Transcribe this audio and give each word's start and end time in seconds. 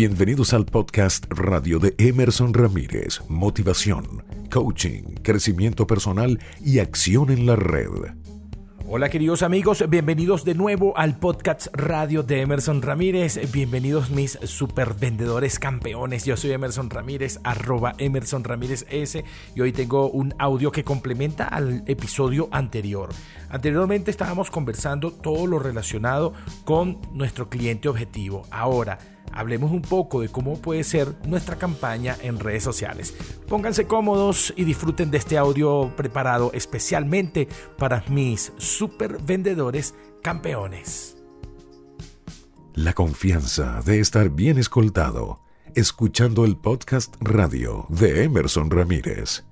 Bienvenidos 0.00 0.54
al 0.54 0.64
podcast 0.64 1.26
radio 1.28 1.78
de 1.78 1.94
Emerson 1.98 2.54
Ramírez, 2.54 3.20
motivación, 3.28 4.24
coaching, 4.50 5.02
crecimiento 5.22 5.86
personal 5.86 6.40
y 6.64 6.78
acción 6.78 7.30
en 7.30 7.44
la 7.44 7.54
red. 7.54 7.90
Hola 8.88 9.10
queridos 9.10 9.42
amigos, 9.42 9.84
bienvenidos 9.90 10.44
de 10.44 10.54
nuevo 10.54 10.96
al 10.96 11.18
podcast 11.18 11.68
radio 11.74 12.22
de 12.22 12.40
Emerson 12.40 12.80
Ramírez. 12.80 13.52
Bienvenidos 13.52 14.10
mis 14.10 14.38
super 14.42 14.94
vendedores 14.94 15.58
campeones. 15.58 16.24
Yo 16.24 16.36
soy 16.38 16.52
Emerson 16.52 16.88
Ramírez, 16.88 17.38
arroba 17.44 17.92
Emerson 17.98 18.42
Ramírez 18.42 18.86
S. 18.88 19.22
Y 19.54 19.60
hoy 19.60 19.72
tengo 19.72 20.10
un 20.10 20.34
audio 20.38 20.72
que 20.72 20.82
complementa 20.82 21.44
al 21.44 21.84
episodio 21.86 22.48
anterior. 22.50 23.10
Anteriormente 23.50 24.10
estábamos 24.10 24.50
conversando 24.50 25.12
todo 25.12 25.46
lo 25.46 25.58
relacionado 25.58 26.32
con 26.64 27.00
nuestro 27.12 27.50
cliente 27.50 27.88
objetivo. 27.88 28.42
Ahora, 28.50 28.98
hablemos 29.32 29.70
un 29.70 29.82
poco 29.82 30.20
de 30.20 30.28
cómo 30.28 30.60
puede 30.60 30.84
ser 30.84 31.14
nuestra 31.26 31.56
campaña 31.56 32.16
en 32.22 32.38
redes 32.38 32.62
sociales. 32.62 33.14
Pónganse 33.48 33.86
cómodos 33.86 34.52
y 34.56 34.64
disfruten 34.64 35.10
de 35.10 35.18
este 35.18 35.38
audio 35.38 35.92
preparado 35.96 36.50
especialmente 36.54 37.48
para 37.78 38.04
mis 38.08 38.52
super 38.58 39.22
vendedores 39.22 39.94
campeones. 40.22 41.16
La 42.74 42.92
confianza 42.92 43.82
de 43.84 44.00
estar 44.00 44.30
bien 44.30 44.58
escoltado, 44.58 45.40
escuchando 45.74 46.44
el 46.44 46.56
podcast 46.56 47.14
radio 47.20 47.86
de 47.88 48.24
Emerson 48.24 48.70
Ramírez. 48.70 49.44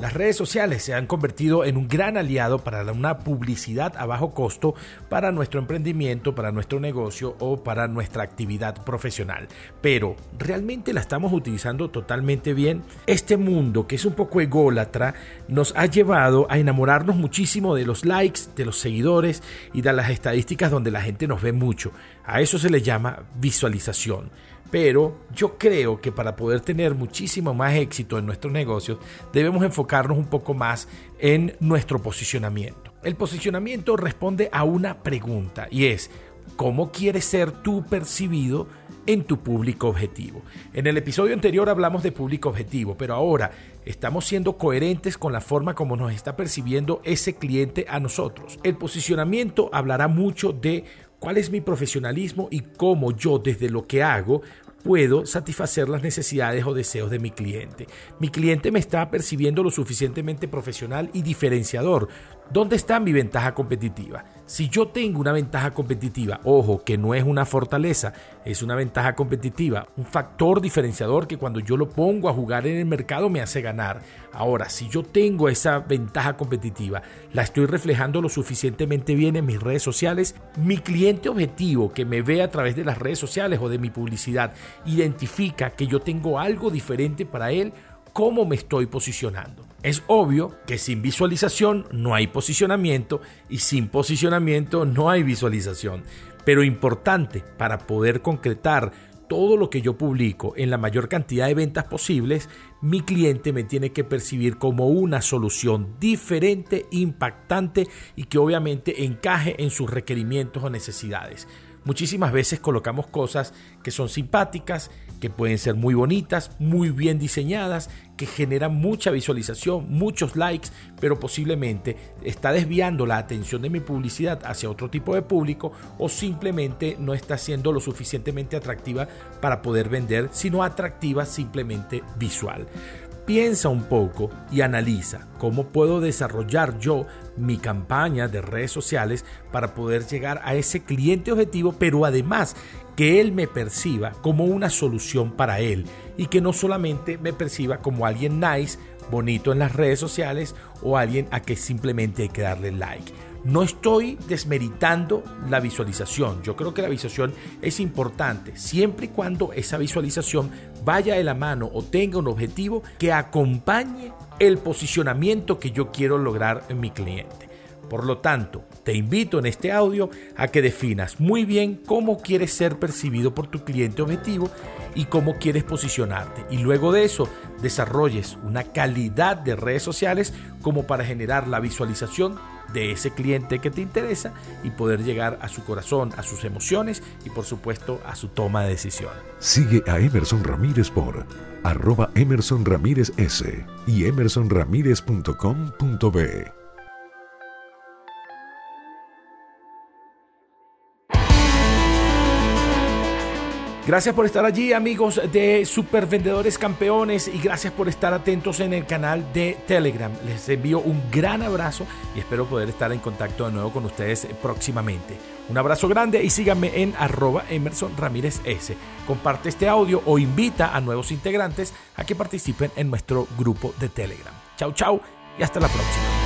Las 0.00 0.14
redes 0.14 0.36
sociales 0.36 0.84
se 0.84 0.94
han 0.94 1.08
convertido 1.08 1.64
en 1.64 1.76
un 1.76 1.88
gran 1.88 2.16
aliado 2.16 2.60
para 2.60 2.92
una 2.92 3.18
publicidad 3.18 3.96
a 3.96 4.06
bajo 4.06 4.32
costo 4.32 4.76
para 5.08 5.32
nuestro 5.32 5.58
emprendimiento, 5.58 6.36
para 6.36 6.52
nuestro 6.52 6.78
negocio 6.78 7.34
o 7.40 7.64
para 7.64 7.88
nuestra 7.88 8.22
actividad 8.22 8.84
profesional. 8.84 9.48
Pero, 9.80 10.14
¿realmente 10.38 10.92
la 10.92 11.00
estamos 11.00 11.32
utilizando 11.32 11.90
totalmente 11.90 12.54
bien? 12.54 12.84
Este 13.08 13.36
mundo, 13.36 13.88
que 13.88 13.96
es 13.96 14.04
un 14.04 14.12
poco 14.12 14.40
ególatra, 14.40 15.14
nos 15.48 15.74
ha 15.76 15.86
llevado 15.86 16.46
a 16.48 16.58
enamorarnos 16.58 17.16
muchísimo 17.16 17.74
de 17.74 17.84
los 17.84 18.04
likes, 18.04 18.42
de 18.54 18.66
los 18.66 18.78
seguidores 18.78 19.42
y 19.72 19.82
de 19.82 19.92
las 19.92 20.10
estadísticas 20.10 20.70
donde 20.70 20.92
la 20.92 21.02
gente 21.02 21.26
nos 21.26 21.42
ve 21.42 21.50
mucho. 21.50 21.90
A 22.24 22.40
eso 22.40 22.56
se 22.56 22.70
le 22.70 22.82
llama 22.82 23.24
visualización. 23.40 24.30
Pero 24.70 25.16
yo 25.34 25.56
creo 25.56 26.00
que 26.00 26.12
para 26.12 26.36
poder 26.36 26.60
tener 26.60 26.94
muchísimo 26.94 27.54
más 27.54 27.74
éxito 27.74 28.18
en 28.18 28.26
nuestros 28.26 28.52
negocios, 28.52 28.98
debemos 29.32 29.64
enfocarnos 29.64 30.18
un 30.18 30.26
poco 30.26 30.54
más 30.54 30.88
en 31.18 31.56
nuestro 31.60 32.00
posicionamiento. 32.00 32.92
El 33.02 33.16
posicionamiento 33.16 33.96
responde 33.96 34.50
a 34.52 34.64
una 34.64 35.02
pregunta 35.02 35.68
y 35.70 35.86
es, 35.86 36.10
¿cómo 36.56 36.90
quieres 36.90 37.24
ser 37.24 37.50
tú 37.52 37.84
percibido 37.88 38.66
en 39.06 39.24
tu 39.24 39.38
público 39.38 39.88
objetivo? 39.88 40.42
En 40.74 40.86
el 40.86 40.96
episodio 40.96 41.32
anterior 41.32 41.68
hablamos 41.68 42.02
de 42.02 42.12
público 42.12 42.48
objetivo, 42.48 42.96
pero 42.98 43.14
ahora 43.14 43.52
estamos 43.84 44.26
siendo 44.26 44.58
coherentes 44.58 45.16
con 45.16 45.32
la 45.32 45.40
forma 45.40 45.74
como 45.74 45.96
nos 45.96 46.12
está 46.12 46.36
percibiendo 46.36 47.00
ese 47.04 47.36
cliente 47.36 47.86
a 47.88 48.00
nosotros. 48.00 48.58
El 48.64 48.76
posicionamiento 48.76 49.70
hablará 49.72 50.08
mucho 50.08 50.52
de 50.52 50.84
cuál 51.18 51.36
es 51.36 51.50
mi 51.50 51.60
profesionalismo 51.60 52.48
y 52.50 52.60
cómo 52.60 53.12
yo 53.12 53.38
desde 53.38 53.70
lo 53.70 53.86
que 53.86 54.02
hago 54.02 54.42
puedo 54.82 55.26
satisfacer 55.26 55.88
las 55.88 56.02
necesidades 56.02 56.64
o 56.64 56.72
deseos 56.72 57.10
de 57.10 57.18
mi 57.18 57.30
cliente. 57.30 57.86
Mi 58.20 58.28
cliente 58.28 58.70
me 58.70 58.78
está 58.78 59.10
percibiendo 59.10 59.62
lo 59.62 59.70
suficientemente 59.70 60.48
profesional 60.48 61.10
y 61.12 61.22
diferenciador. 61.22 62.08
¿Dónde 62.50 62.76
está 62.76 63.00
mi 63.00 63.12
ventaja 63.12 63.54
competitiva? 63.54 64.24
Si 64.48 64.70
yo 64.70 64.88
tengo 64.88 65.20
una 65.20 65.32
ventaja 65.32 65.72
competitiva, 65.72 66.40
ojo, 66.42 66.82
que 66.82 66.96
no 66.96 67.14
es 67.14 67.22
una 67.22 67.44
fortaleza, 67.44 68.14
es 68.46 68.62
una 68.62 68.76
ventaja 68.76 69.14
competitiva, 69.14 69.88
un 69.98 70.06
factor 70.06 70.62
diferenciador 70.62 71.26
que 71.26 71.36
cuando 71.36 71.60
yo 71.60 71.76
lo 71.76 71.90
pongo 71.90 72.30
a 72.30 72.32
jugar 72.32 72.66
en 72.66 72.78
el 72.78 72.86
mercado 72.86 73.28
me 73.28 73.42
hace 73.42 73.60
ganar. 73.60 74.00
Ahora, 74.32 74.70
si 74.70 74.88
yo 74.88 75.02
tengo 75.02 75.50
esa 75.50 75.80
ventaja 75.80 76.38
competitiva, 76.38 77.02
la 77.34 77.42
estoy 77.42 77.66
reflejando 77.66 78.22
lo 78.22 78.30
suficientemente 78.30 79.14
bien 79.14 79.36
en 79.36 79.44
mis 79.44 79.60
redes 79.60 79.82
sociales, 79.82 80.34
mi 80.56 80.78
cliente 80.78 81.28
objetivo 81.28 81.92
que 81.92 82.06
me 82.06 82.22
ve 82.22 82.42
a 82.42 82.50
través 82.50 82.74
de 82.74 82.86
las 82.86 82.96
redes 82.96 83.18
sociales 83.18 83.60
o 83.60 83.68
de 83.68 83.78
mi 83.78 83.90
publicidad 83.90 84.54
identifica 84.86 85.72
que 85.72 85.86
yo 85.86 86.00
tengo 86.00 86.38
algo 86.38 86.70
diferente 86.70 87.26
para 87.26 87.52
él, 87.52 87.74
cómo 88.18 88.44
me 88.44 88.56
estoy 88.56 88.86
posicionando. 88.86 89.64
Es 89.84 90.02
obvio 90.08 90.56
que 90.66 90.76
sin 90.76 91.02
visualización 91.02 91.86
no 91.92 92.16
hay 92.16 92.26
posicionamiento 92.26 93.20
y 93.48 93.58
sin 93.58 93.86
posicionamiento 93.86 94.84
no 94.84 95.08
hay 95.08 95.22
visualización. 95.22 96.02
Pero 96.44 96.64
importante 96.64 97.44
para 97.56 97.78
poder 97.78 98.20
concretar 98.20 98.90
todo 99.28 99.56
lo 99.56 99.70
que 99.70 99.82
yo 99.82 99.96
publico 99.96 100.54
en 100.56 100.68
la 100.68 100.78
mayor 100.78 101.08
cantidad 101.08 101.46
de 101.46 101.54
ventas 101.54 101.84
posibles, 101.84 102.48
mi 102.80 103.02
cliente 103.02 103.52
me 103.52 103.62
tiene 103.62 103.92
que 103.92 104.02
percibir 104.02 104.58
como 104.58 104.88
una 104.88 105.22
solución 105.22 105.94
diferente, 106.00 106.86
impactante 106.90 107.86
y 108.16 108.24
que 108.24 108.38
obviamente 108.38 109.04
encaje 109.04 109.62
en 109.62 109.70
sus 109.70 109.88
requerimientos 109.88 110.64
o 110.64 110.70
necesidades. 110.70 111.46
Muchísimas 111.88 112.32
veces 112.32 112.60
colocamos 112.60 113.06
cosas 113.06 113.54
que 113.82 113.90
son 113.90 114.10
simpáticas, 114.10 114.90
que 115.22 115.30
pueden 115.30 115.56
ser 115.56 115.74
muy 115.74 115.94
bonitas, 115.94 116.50
muy 116.58 116.90
bien 116.90 117.18
diseñadas, 117.18 117.88
que 118.18 118.26
generan 118.26 118.74
mucha 118.74 119.10
visualización, 119.10 119.86
muchos 119.88 120.36
likes, 120.36 120.68
pero 121.00 121.18
posiblemente 121.18 121.96
está 122.22 122.52
desviando 122.52 123.06
la 123.06 123.16
atención 123.16 123.62
de 123.62 123.70
mi 123.70 123.80
publicidad 123.80 124.38
hacia 124.44 124.68
otro 124.68 124.90
tipo 124.90 125.14
de 125.14 125.22
público 125.22 125.72
o 125.96 126.10
simplemente 126.10 126.94
no 127.00 127.14
está 127.14 127.38
siendo 127.38 127.72
lo 127.72 127.80
suficientemente 127.80 128.54
atractiva 128.54 129.08
para 129.40 129.62
poder 129.62 129.88
vender, 129.88 130.28
sino 130.30 130.62
atractiva 130.62 131.24
simplemente 131.24 132.02
visual. 132.18 132.66
Piensa 133.24 133.70
un 133.70 133.84
poco 133.84 134.30
y 134.50 134.60
analiza 134.60 135.28
cómo 135.38 135.68
puedo 135.68 136.00
desarrollar 136.00 136.78
yo 136.78 137.06
mi 137.38 137.58
campaña 137.58 138.28
de 138.28 138.40
redes 138.40 138.72
sociales 138.72 139.24
para 139.52 139.74
poder 139.74 140.06
llegar 140.06 140.40
a 140.44 140.54
ese 140.54 140.82
cliente 140.82 141.32
objetivo, 141.32 141.74
pero 141.78 142.04
además 142.04 142.56
que 142.96 143.20
él 143.20 143.32
me 143.32 143.46
perciba 143.46 144.12
como 144.22 144.44
una 144.44 144.70
solución 144.70 145.32
para 145.32 145.60
él 145.60 145.84
y 146.16 146.26
que 146.26 146.40
no 146.40 146.52
solamente 146.52 147.16
me 147.16 147.32
perciba 147.32 147.78
como 147.78 148.06
alguien 148.06 148.40
nice, 148.40 148.78
bonito 149.10 149.52
en 149.52 149.60
las 149.60 149.74
redes 149.74 150.00
sociales 150.00 150.54
o 150.82 150.96
alguien 150.96 151.28
a 151.30 151.40
que 151.40 151.56
simplemente 151.56 152.22
hay 152.22 152.28
que 152.28 152.42
darle 152.42 152.72
like. 152.72 153.12
No 153.44 153.62
estoy 153.62 154.18
desmeritando 154.28 155.22
la 155.48 155.60
visualización. 155.60 156.42
Yo 156.42 156.56
creo 156.56 156.74
que 156.74 156.82
la 156.82 156.88
visualización 156.88 157.32
es 157.62 157.78
importante 157.78 158.56
siempre 158.56 159.06
y 159.06 159.10
cuando 159.10 159.52
esa 159.52 159.78
visualización 159.78 160.50
vaya 160.88 161.16
de 161.16 161.22
la 161.22 161.34
mano 161.34 161.68
o 161.74 161.82
tenga 161.82 162.18
un 162.18 162.28
objetivo 162.28 162.82
que 162.98 163.12
acompañe 163.12 164.10
el 164.38 164.56
posicionamiento 164.56 165.58
que 165.58 165.70
yo 165.70 165.92
quiero 165.92 166.16
lograr 166.16 166.64
en 166.70 166.80
mi 166.80 166.90
cliente. 166.90 167.47
Por 167.88 168.04
lo 168.04 168.18
tanto, 168.18 168.64
te 168.84 168.94
invito 168.94 169.38
en 169.38 169.46
este 169.46 169.72
audio 169.72 170.10
a 170.36 170.48
que 170.48 170.62
definas 170.62 171.20
muy 171.20 171.44
bien 171.44 171.80
cómo 171.86 172.18
quieres 172.18 172.52
ser 172.52 172.78
percibido 172.78 173.34
por 173.34 173.46
tu 173.46 173.64
cliente 173.64 174.02
objetivo 174.02 174.50
y 174.94 175.06
cómo 175.06 175.38
quieres 175.38 175.64
posicionarte. 175.64 176.44
Y 176.50 176.58
luego 176.58 176.92
de 176.92 177.04
eso, 177.04 177.28
desarrolles 177.62 178.38
una 178.42 178.64
calidad 178.64 179.36
de 179.36 179.56
redes 179.56 179.82
sociales 179.82 180.34
como 180.62 180.86
para 180.86 181.04
generar 181.04 181.48
la 181.48 181.60
visualización 181.60 182.36
de 182.72 182.92
ese 182.92 183.10
cliente 183.10 183.58
que 183.60 183.70
te 183.70 183.80
interesa 183.80 184.34
y 184.62 184.68
poder 184.70 185.02
llegar 185.02 185.38
a 185.40 185.48
su 185.48 185.64
corazón, 185.64 186.12
a 186.16 186.22
sus 186.22 186.44
emociones 186.44 187.02
y 187.24 187.30
por 187.30 187.44
supuesto 187.44 188.00
a 188.06 188.14
su 188.14 188.28
toma 188.28 188.62
de 188.64 188.70
decisión. 188.70 189.10
Sigue 189.38 189.82
a 189.86 189.98
Emerson 189.98 190.44
Ramírez 190.44 190.90
por 190.90 191.26
arroba 191.64 192.10
Emerson 192.14 192.64
y 193.86 194.04
emersonramírez.com.be. 194.04 196.57
Gracias 203.88 204.14
por 204.14 204.26
estar 204.26 204.44
allí, 204.44 204.74
amigos 204.74 205.18
de 205.32 205.64
Super 205.64 206.04
Vendedores 206.04 206.58
Campeones, 206.58 207.26
y 207.26 207.38
gracias 207.38 207.72
por 207.72 207.88
estar 207.88 208.12
atentos 208.12 208.60
en 208.60 208.74
el 208.74 208.84
canal 208.84 209.32
de 209.32 209.56
Telegram. 209.66 210.12
Les 210.26 210.46
envío 210.50 210.80
un 210.80 211.10
gran 211.10 211.42
abrazo 211.42 211.86
y 212.14 212.18
espero 212.18 212.44
poder 212.44 212.68
estar 212.68 212.92
en 212.92 212.98
contacto 212.98 213.46
de 213.46 213.52
nuevo 213.52 213.72
con 213.72 213.86
ustedes 213.86 214.28
próximamente. 214.42 215.16
Un 215.48 215.56
abrazo 215.56 215.88
grande 215.88 216.22
y 216.22 216.28
síganme 216.28 216.82
en 216.82 216.92
arroba 216.98 217.44
Emerson 217.48 217.96
Ramírez 217.96 218.42
S. 218.44 218.76
Comparte 219.06 219.48
este 219.48 219.70
audio 219.70 220.02
o 220.04 220.18
invita 220.18 220.76
a 220.76 220.82
nuevos 220.82 221.10
integrantes 221.10 221.72
a 221.96 222.04
que 222.04 222.14
participen 222.14 222.70
en 222.76 222.90
nuestro 222.90 223.26
grupo 223.38 223.72
de 223.80 223.88
Telegram. 223.88 224.34
Chau, 224.58 224.72
chau 224.72 225.00
y 225.38 225.42
hasta 225.42 225.60
la 225.60 225.68
próxima. 225.68 226.17